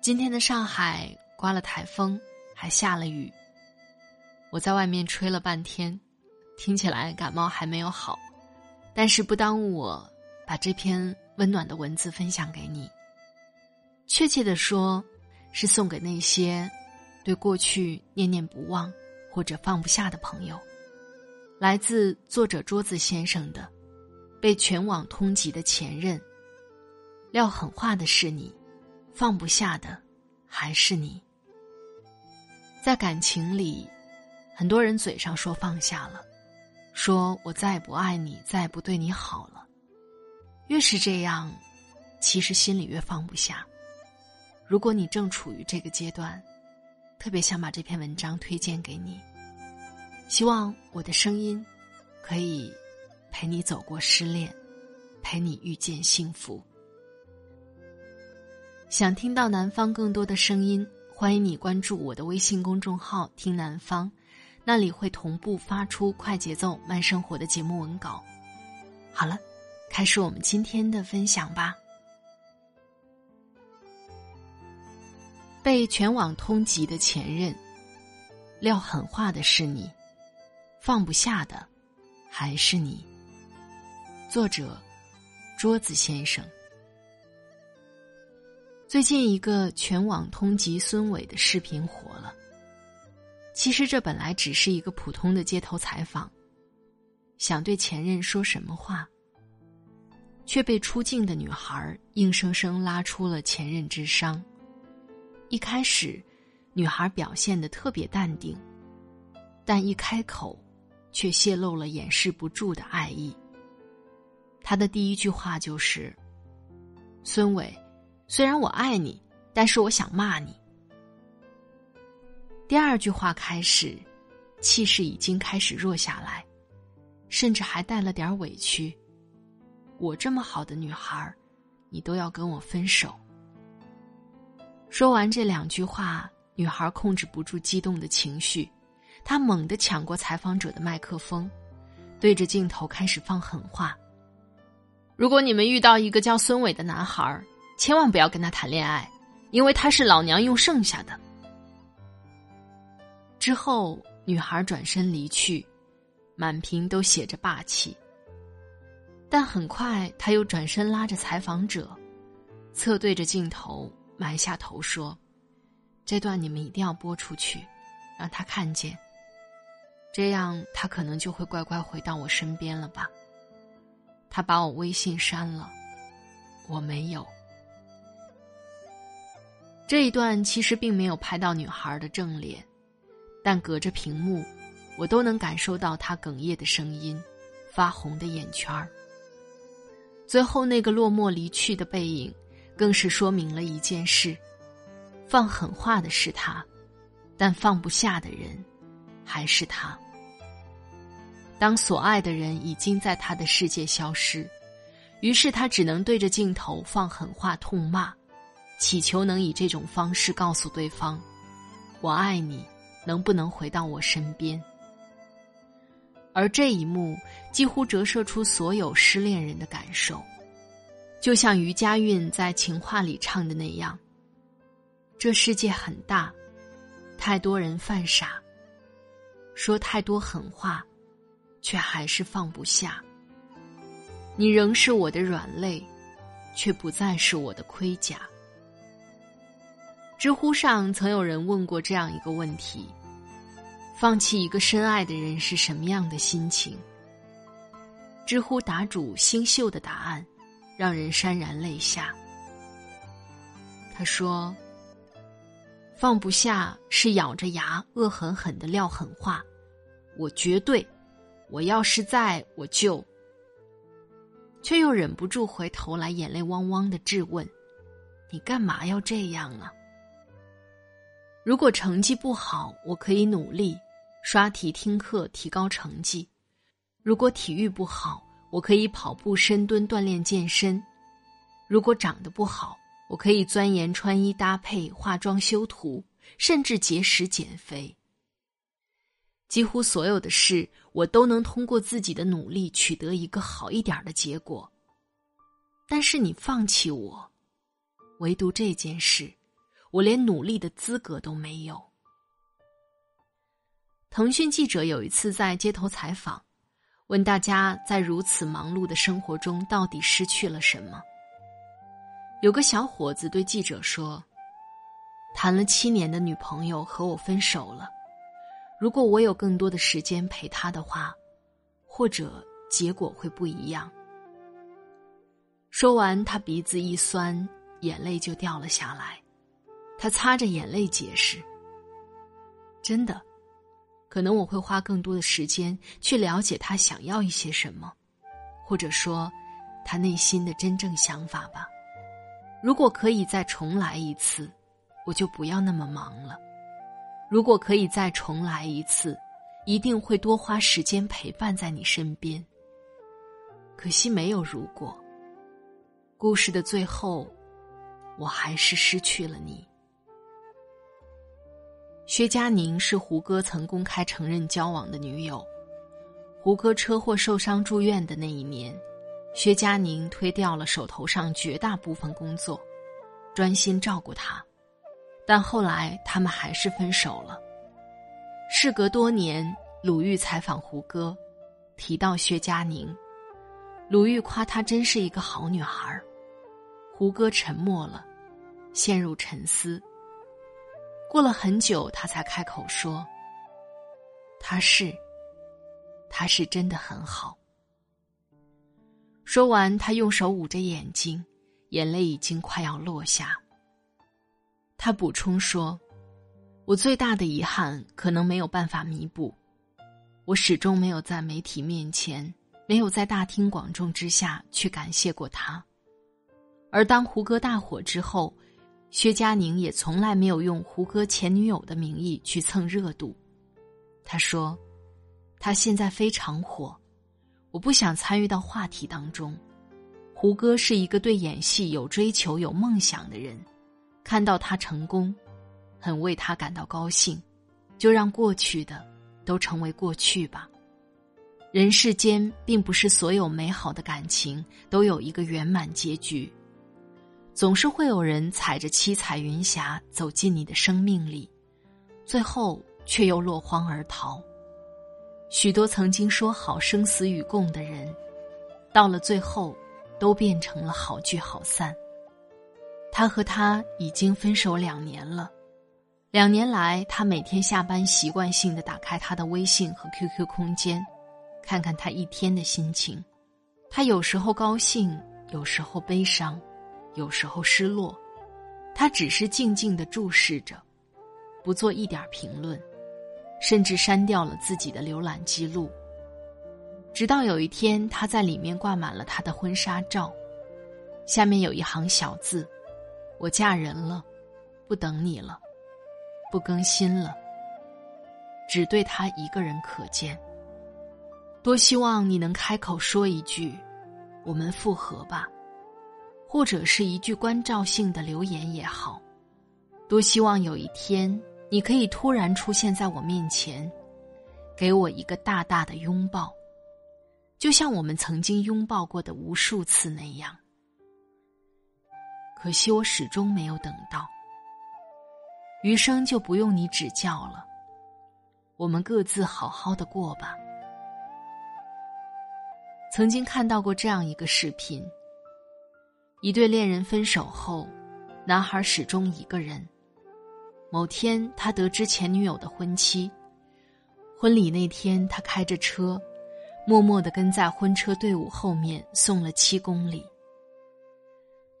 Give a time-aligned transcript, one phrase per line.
[0.00, 2.18] 今天的上海刮了台风，
[2.54, 3.30] 还下了雨。
[4.48, 6.00] 我在外面吹了半天，
[6.56, 8.18] 听起来感冒还没有好，
[8.94, 10.10] 但是不耽误我
[10.46, 12.88] 把这篇温暖的文字分享给你。
[14.06, 15.04] 确切的说，
[15.52, 16.68] 是送给那些
[17.22, 18.90] 对过去念念不忘
[19.30, 20.58] 或者放不下的朋友。
[21.58, 23.68] 来自作者桌子先生的，
[24.40, 26.18] 被全网通缉的前任。
[27.30, 28.50] 撂狠话的是你。
[29.14, 30.00] 放不下的
[30.46, 31.20] 还是你。
[32.82, 33.86] 在感情里，
[34.56, 36.22] 很多人嘴上说放下了，
[36.94, 39.66] 说我再也不爱你，再也不对你好了。
[40.68, 41.52] 越是这样，
[42.20, 43.66] 其实心里越放不下。
[44.66, 46.42] 如果你正处于这个阶段，
[47.18, 49.20] 特别想把这篇文章推荐给你，
[50.28, 51.64] 希望我的声音
[52.22, 52.72] 可以
[53.30, 54.54] 陪你走过失恋，
[55.22, 56.62] 陪你遇见幸福。
[58.90, 64.10] 想听到南方更多的声音，欢迎你关注我的微信公众号“听南方”，
[64.64, 68.20] 那里会同步发出快节奏慢生活的节目文稿。
[69.12, 69.38] 好了，
[69.88, 71.72] 开始我们今天的分享吧。
[75.62, 77.54] 被全网通缉的前任，
[78.58, 79.88] 撂狠话的是你，
[80.80, 81.64] 放不下的
[82.28, 83.06] 还是你。
[84.28, 84.76] 作者：
[85.56, 86.44] 桌子先生。
[88.90, 92.34] 最近一个全网通缉孙伟的视频火了。
[93.54, 96.28] 其实这本来只是一个普通的街头采访，
[97.38, 99.08] 想对前任说什么话，
[100.44, 104.42] 却被出镜的女孩硬生生拉出了前任之伤。
[105.50, 106.20] 一开始，
[106.72, 108.58] 女孩表现的特别淡定，
[109.64, 110.58] 但一开口，
[111.12, 113.36] 却泄露了掩饰不住的爱意。
[114.64, 116.12] 她的第一句话就是
[117.22, 117.72] ：“孙伟。”
[118.30, 119.20] 虽然我爱你，
[119.52, 120.54] 但是我想骂你。
[122.68, 123.98] 第二句话开始，
[124.60, 126.46] 气势已经开始弱下来，
[127.28, 128.96] 甚至还带了点委屈。
[129.98, 131.34] 我这么好的女孩，
[131.88, 133.12] 你都要跟我分手。
[134.90, 138.70] 说完这两句话，女孩控制不住激动的情绪，
[139.24, 141.50] 她猛地抢过采访者的麦克风，
[142.20, 143.98] 对着镜头开始放狠话
[145.18, 147.42] ：“如果你们遇到一个叫孙伟的男孩
[147.80, 149.10] 千万不要跟他谈恋爱，
[149.52, 151.18] 因为他是老娘用剩下的。
[153.38, 155.66] 之后，女孩转身离去，
[156.36, 157.96] 满屏都写着霸气。
[159.30, 161.90] 但很快，他又转身拉着采访者，
[162.74, 165.16] 侧对着镜头埋下头说
[166.04, 167.66] ：“这段你们一定要播出去，
[168.18, 168.94] 让他看见。
[170.12, 173.08] 这样，他可能就会乖乖回到我身边了吧。”
[174.28, 175.70] 他把我微信删了，
[176.68, 177.26] 我没有。
[179.90, 182.64] 这一段其实并没有拍到女孩的正脸，
[183.42, 184.44] 但隔着屏幕，
[184.96, 187.20] 我都能感受到她哽咽的声音，
[187.72, 188.88] 发红的眼圈儿。
[190.28, 192.32] 最后那个落寞离去的背影，
[192.76, 194.36] 更是说明了一件事：
[195.26, 196.64] 放狠话的是他，
[197.36, 198.64] 但放不下的人，
[199.24, 199.98] 还是他。
[201.58, 204.48] 当所爱的人已经在他的世界消失，
[205.20, 208.14] 于是他只能对着镜头放狠话痛骂。
[208.80, 211.20] 祈求能以这种方式告诉对方
[212.00, 212.64] ：“我爱你，
[213.06, 214.60] 能不能回到我身边？”
[216.32, 217.14] 而这一幕
[217.52, 220.22] 几乎折射出所有失恋人的感受，
[221.20, 223.98] 就像余佳韵在情话里唱的那样
[225.18, 226.32] ：“这世界很大，
[227.18, 228.40] 太多人犯傻，
[229.54, 230.82] 说太多狠话，
[231.60, 233.04] 却还是放不下。
[234.36, 235.84] 你仍是我的软肋，
[236.56, 238.22] 却不再是我的盔甲。”
[240.20, 242.86] 知乎上曾有人问过这样一个问题：
[243.96, 246.76] 放弃一个深爱的人是什么样的心情？
[248.26, 250.22] 知乎答主星秀的答案，
[250.76, 252.14] 让人潸然泪下。
[253.94, 254.54] 他说
[255.96, 259.42] ：“放不下是咬着牙恶狠狠的撂狠话，
[260.18, 260.86] 我绝对，
[261.48, 263.02] 我要是在我就。”
[264.62, 267.48] 却又忍不住回头来，眼泪汪汪的质问
[268.30, 269.72] ：“你干嘛要这样啊？”
[271.42, 273.74] 如果成绩不好，我可以努力
[274.22, 276.28] 刷题听课提高成绩；
[277.02, 280.78] 如果体育不好，我可以跑步深蹲锻炼健身；
[281.66, 282.76] 如果长得不好，
[283.08, 286.04] 我可以钻研穿衣搭配、化妆修图，
[286.36, 287.96] 甚至节食减肥。
[289.48, 294.70] 几乎所有的事，我都能通过自己的努力取得一个好一点的结果。
[295.88, 297.28] 但是你放弃我，
[298.18, 299.32] 唯独这件事。
[299.90, 301.80] 我连努力的资格都没有。
[304.08, 306.42] 腾讯记者有一次在街头采访，
[307.08, 311.00] 问大家在如此忙碌的生活中到底失去了什么。
[312.42, 314.22] 有个小伙子对记者说
[315.34, 317.88] ：“谈了七年的女朋友和我分手了，
[318.80, 321.14] 如果我有更多的时间陪她的话，
[321.86, 323.90] 或者结果会不一样。”
[325.70, 327.48] 说完，他鼻子一酸，
[327.82, 329.20] 眼泪就掉了下来。
[330.02, 331.42] 他擦着眼泪解释
[332.80, 333.20] ：“真的，
[334.08, 337.92] 可能我会花更多的时间去了解他想要一些什么，
[338.64, 339.30] 或者说，
[339.84, 341.68] 他内心的真正想法吧。
[342.62, 344.50] 如果可以再重来一次，
[345.04, 346.38] 我就不要那么忙了。
[347.30, 349.14] 如果可以再重来一次，
[349.66, 352.42] 一定会多花时间陪伴在你身边。
[353.76, 354.96] 可惜没有如果。
[356.16, 357.30] 故事的最后，
[358.18, 359.59] 我还是失去了你。”
[362.10, 365.46] 薛佳凝是胡歌曾公开承认交往的女友。
[366.42, 368.76] 胡歌车祸受伤住院的那一年，
[369.32, 372.60] 薛佳凝推掉了手头上绝大部分工作，
[373.32, 374.44] 专心照顾他。
[375.24, 377.38] 但后来他们还是分手了。
[378.50, 379.46] 事隔多年，
[379.80, 381.16] 鲁豫采访胡歌，
[381.76, 382.92] 提到薛佳凝，
[383.88, 386.02] 鲁豫夸她真是一个好女孩儿。
[386.92, 388.04] 胡歌沉默了，
[388.72, 389.80] 陷入沉思。
[391.10, 393.04] 过了很久，他才开口说
[394.38, 394.94] ：“他是，
[396.08, 397.36] 他是真的很好。”
[399.26, 401.24] 说完，他用手捂着眼睛，
[401.70, 403.36] 眼泪已经快要落下。
[404.78, 405.76] 他补充说
[406.64, 409.34] ：“我最大的遗憾，可能没有办法弥补。
[410.26, 412.32] 我始终没有在媒体面前，
[412.68, 415.60] 没有在大庭广众之下去感谢过他。
[416.70, 418.32] 而当胡歌大火之后。”
[418.90, 423.16] 薛佳凝也从来没有用胡歌前女友的名义去蹭热度。
[424.04, 424.58] 他说
[425.38, 426.76] ：“他现在非常火，
[427.52, 429.36] 我不想参与到话题当中。
[430.12, 433.38] 胡歌是一个对演戏有追求、有梦想的人，
[434.02, 435.14] 看到他成功，
[435.78, 437.20] 很为他感到高兴。
[437.78, 438.84] 就让过去的
[439.24, 440.50] 都成为过去吧。
[441.52, 446.30] 人世间并不是所有美好的感情都有一个圆满结局。”
[447.34, 451.30] 总是会有人踩着七彩云霞走进你的生命里，
[452.04, 454.22] 最后却又落荒而逃。
[455.30, 457.94] 许多曾经说好生死与共的人，
[458.72, 459.56] 到了最后，
[459.98, 461.74] 都变成了好聚好散。
[462.92, 465.30] 他和他已经分手两年了，
[466.10, 470.84] 两年来，他每天下班习惯性的打开他的微信和 QQ 空间，
[471.44, 473.02] 看看他一天的心情。
[473.70, 476.38] 他有时候高兴，有时候悲伤。
[476.94, 477.96] 有时候失落，
[478.74, 480.56] 他只是静静的注视着，
[481.42, 482.60] 不做一点评论，
[483.40, 485.70] 甚至删掉了自己的浏览记录。
[486.92, 490.12] 直到有一天，他在里面挂满了他的婚纱照，
[491.06, 492.46] 下面有一行小字
[493.18, 494.04] ：“我嫁人了，
[494.66, 495.38] 不等你了，
[496.32, 497.14] 不更新了，
[498.48, 500.18] 只对他一个人可见。”
[501.42, 503.54] 多希望你能开口说一句
[504.26, 505.28] ：“我们复合吧。”
[506.32, 509.02] 或者是一句关照性的留言也好，
[509.88, 511.20] 多希望有一天
[511.50, 513.68] 你可以突然出现在我面前，
[514.56, 516.32] 给我一个大大的拥抱，
[517.36, 520.32] 就像我们曾经拥抱过的无数次那样。
[522.40, 524.06] 可惜我始终没有等到，
[525.64, 527.44] 余生就不用你指教了，
[528.56, 530.36] 我们各自好好的过吧。
[532.92, 534.88] 曾经看到过这样一个视频。
[536.20, 537.66] 一对恋人分手后，
[538.26, 539.66] 男孩始终一个人，
[540.70, 543.10] 某天，他得知前女友的婚期。
[544.18, 545.98] 婚礼那天，他开着车，
[546.66, 550.06] 默默的跟在婚车队伍后面送了七公里。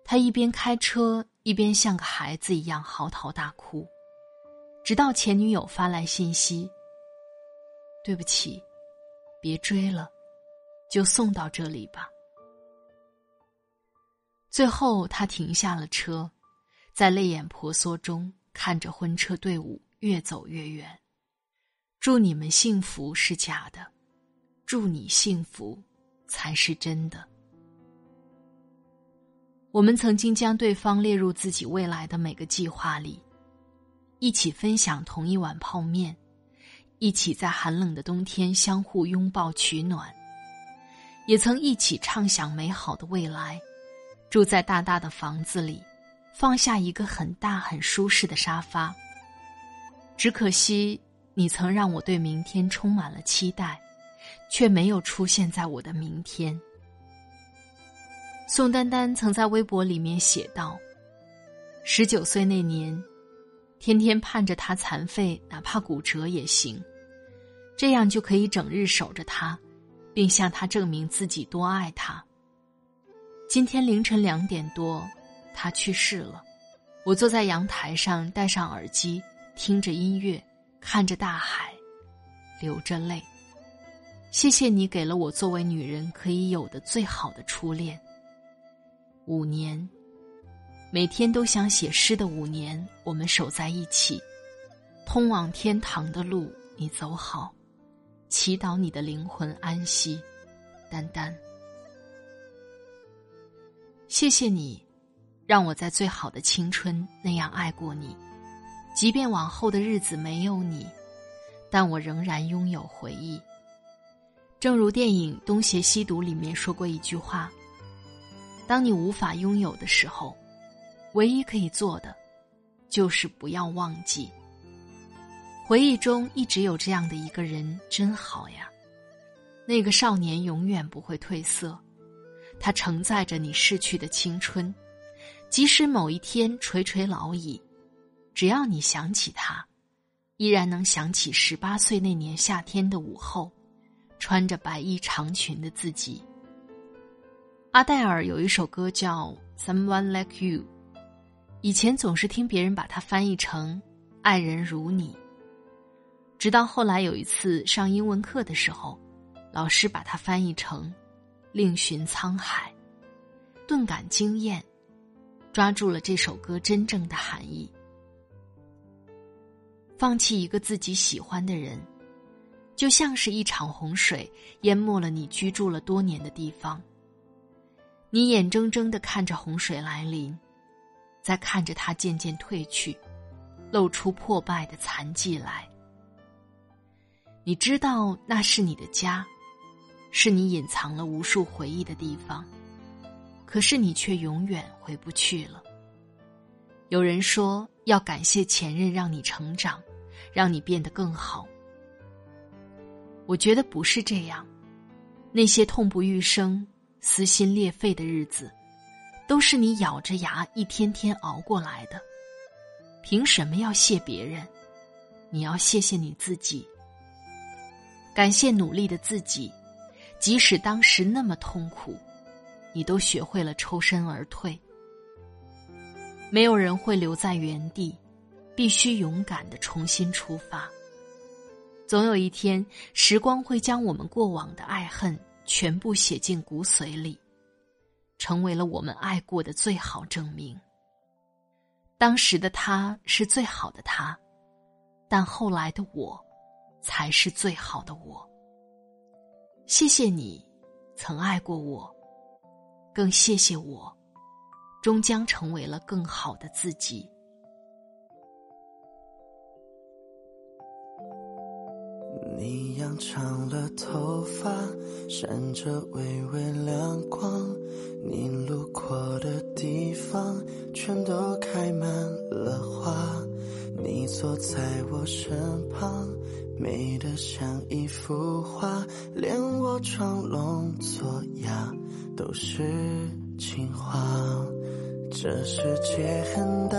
[0.04, 3.88] 他一边开车，一边像个孩子一样嚎啕大哭，
[4.84, 6.70] 直到前女友发来信息
[8.04, 8.62] ：“对不起，
[9.40, 10.10] 别追了，
[10.90, 12.10] 就送到这里吧。”
[14.50, 16.30] 最后，他停下了车，
[16.92, 18.32] 在泪眼婆娑中。
[18.52, 20.86] 看着婚车队伍越走越远，
[22.00, 23.86] 祝你们幸福是假的，
[24.66, 25.80] 祝你幸福
[26.26, 27.24] 才是真的。
[29.70, 33.22] 我们曾经将对方列入自己未来的每个计划里，
[34.18, 36.14] 一起分享同一碗泡面，
[36.98, 40.12] 一起在寒冷的冬天相互拥抱取暖，
[41.28, 43.60] 也曾一起畅想美好的未来，
[44.30, 45.82] 住在大大的房子里。
[46.32, 48.94] 放下一个很大很舒适的沙发。
[50.16, 50.98] 只可惜，
[51.34, 53.78] 你曾让我对明天充满了期待，
[54.50, 56.58] 却没有出现在我的明天。
[58.48, 60.78] 宋丹丹曾在微博里面写道
[61.84, 62.98] ：“十九岁那年，
[63.78, 66.82] 天天盼着他残废，哪怕骨折也行，
[67.76, 69.58] 这样就可以整日守着他，
[70.14, 72.24] 并向他证明自己多爱他。”
[73.50, 75.04] 今天凌晨两点多。
[75.52, 76.40] 他去世了，
[77.04, 79.20] 我坐在阳台上，戴上耳机，
[79.56, 80.40] 听着音乐，
[80.80, 81.74] 看着大海，
[82.60, 83.20] 流着泪。
[84.30, 88.00] 谢谢你给了我作为女人可以有的最好的初恋。
[89.26, 89.90] 五年，
[90.92, 94.22] 每天都想写诗的五年，我们守在一起，
[95.04, 97.52] 通往天堂的路你走好，
[98.28, 100.22] 祈祷你的灵魂安息，
[100.88, 101.36] 丹丹。
[104.10, 104.84] 谢谢你。
[105.46, 108.16] 让我在最好的青春那样爱过你，
[108.94, 110.84] 即便往后的日子没有你，
[111.70, 113.40] 但我仍然拥有回忆。
[114.58, 117.50] 正如电影《东邪西毒》里面说过一句话
[118.66, 120.36] ：“当你无法拥有的时候，
[121.14, 122.14] 唯一可以做的，
[122.88, 124.28] 就是不要忘记。
[125.66, 128.68] 回忆中一直有这样的一个人，真好呀。
[129.66, 131.78] 那个少年永远不会褪色，
[132.60, 134.72] 它承载着你逝去的青春。”
[135.50, 137.60] 即使某一天垂垂老矣，
[138.32, 139.66] 只要你想起他，
[140.36, 143.50] 依然能想起十八岁那年夏天的午后，
[144.20, 146.22] 穿着白衣长裙的自己。
[147.72, 150.60] 阿黛尔有一首歌叫《Someone Like You》，
[151.62, 153.82] 以前总是听别人把它翻译成
[154.22, 155.16] “爱人如你”，
[156.38, 158.96] 直到后来有一次上英文课的时候，
[159.52, 160.94] 老师把它翻译成
[161.52, 162.72] “另寻沧海”，
[163.66, 164.62] 顿感惊艳。
[165.52, 167.68] 抓住了这首歌真正的含义。
[169.98, 171.76] 放弃一个自己喜欢的人，
[172.76, 174.30] 就像是一场洪水
[174.60, 176.80] 淹没了你居住了多年的地方。
[178.10, 180.38] 你眼睁睁的看着洪水来临，
[181.20, 182.96] 再看着它渐渐退去，
[183.72, 185.68] 露出破败的残迹来。
[187.42, 189.26] 你知道那是你的家，
[190.10, 192.44] 是你隐藏了无数回忆的地方。
[193.44, 195.62] 可是你却永远回不去了。
[196.88, 199.82] 有人说要感谢前任，让你成长，
[200.32, 201.46] 让你变得更好。
[203.26, 204.46] 我觉得不是这样，
[205.32, 206.66] 那些痛不欲生、
[207.00, 208.50] 撕心裂肺的日子，
[209.28, 212.00] 都是你咬着牙一天天熬过来的。
[213.02, 214.46] 凭什么要谢别人？
[215.30, 216.66] 你要谢谢你自己，
[218.14, 219.50] 感谢努力的自己，
[220.20, 221.96] 即使当时那么痛苦。
[222.72, 224.56] 你都学会了抽身而退，
[226.30, 227.98] 没有人会留在原地，
[228.54, 230.70] 必须勇敢的重新出发。
[231.88, 237.18] 总有一天，时光会将我们过往的爱恨全部写进骨髓里，
[238.18, 240.56] 成为了我们爱过的最好证明。
[241.98, 244.16] 当时的他是最好的他，
[245.08, 246.24] 但后来的我，
[246.80, 248.29] 才是最好的我。
[249.70, 250.44] 谢谢你，
[250.96, 251.88] 曾爱过我。
[252.92, 253.96] 更谢谢我，
[254.82, 257.08] 终将成为了更好的自己。
[262.36, 264.50] 你养长了头发，
[265.08, 267.48] 闪着微微亮光，
[268.10, 271.88] 你路过的地方全都开满
[272.28, 273.24] 了花。
[273.84, 276.08] 你坐在我身旁，
[276.60, 281.72] 美得像一幅画，连我装聋作哑。
[282.16, 282.62] 都是
[283.38, 283.98] 情话。
[285.10, 286.78] 这世界很大，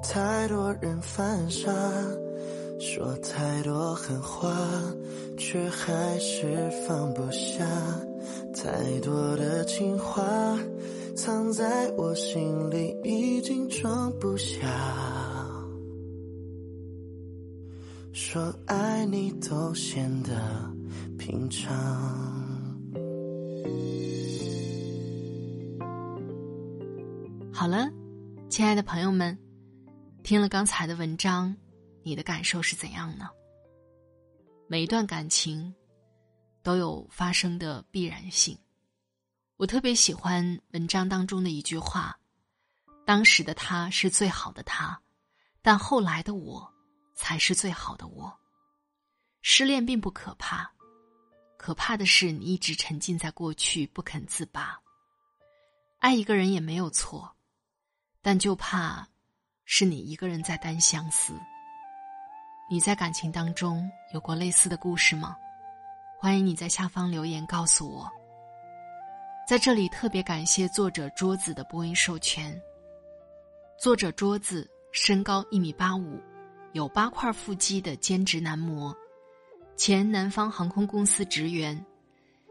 [0.00, 1.72] 太多人犯傻，
[2.78, 4.56] 说太多狠话，
[5.36, 7.66] 却还是放不下。
[8.54, 10.56] 太多的情话
[11.16, 15.31] 藏在我心里，已经装不下。
[18.32, 20.32] 说爱你都显得
[21.18, 21.70] 平常。
[27.52, 27.90] 好了，
[28.48, 29.38] 亲爱的朋友们，
[30.22, 31.54] 听了刚才的文章，
[32.02, 33.28] 你的感受是怎样呢？
[34.66, 35.74] 每一段感情
[36.62, 38.56] 都有发生的必然性。
[39.58, 42.18] 我特别喜欢文章当中的一句话
[43.04, 44.98] ：“当时的他是最好的他，
[45.60, 46.66] 但后来的我
[47.14, 48.32] 才是最好的我。”
[49.42, 50.70] 失恋并不可怕，
[51.56, 54.78] 可怕的是你一直沉浸在过去不肯自拔。
[55.98, 57.34] 爱一个人也没有错。
[58.24, 59.04] 但就怕，
[59.64, 61.34] 是你一个人在单相思。
[62.70, 65.36] 你在感情当中有过类似的故事吗？
[66.20, 68.08] 欢迎你在下方留言告诉我。
[69.44, 72.56] 在这里特别感谢作者桌子的播音授权。
[73.76, 76.22] 作者桌子身高一米八五，
[76.72, 78.96] 有八块腹肌的兼职男模，
[79.76, 81.84] 前南方航空公司职员。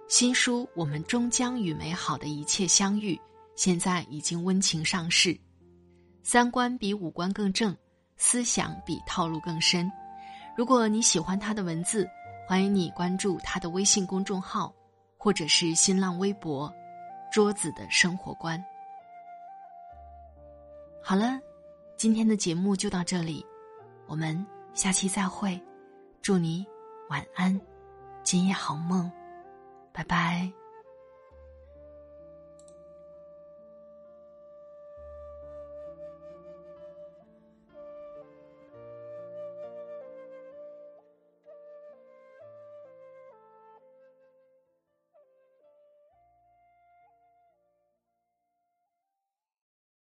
[0.08, 3.16] 新书《我们终将与美好的一切相遇》，
[3.56, 5.36] 现在已经温情上市。
[6.22, 7.76] 三观比五官更正，
[8.18, 9.92] 思想比套路更深。
[10.56, 12.08] 如果你喜欢他的文字，
[12.48, 14.72] 欢迎你关注他的微信公众号，
[15.18, 16.72] 或者是新浪微博
[17.32, 18.64] “桌子的生活观”。
[21.02, 21.40] 好了，
[21.98, 23.44] 今天的节目就到这里，
[24.12, 25.58] 我们下期再会。
[26.22, 26.68] 祝你
[27.10, 27.58] 晚安，
[28.24, 29.10] 今夜好梦，
[29.94, 30.52] 拜拜。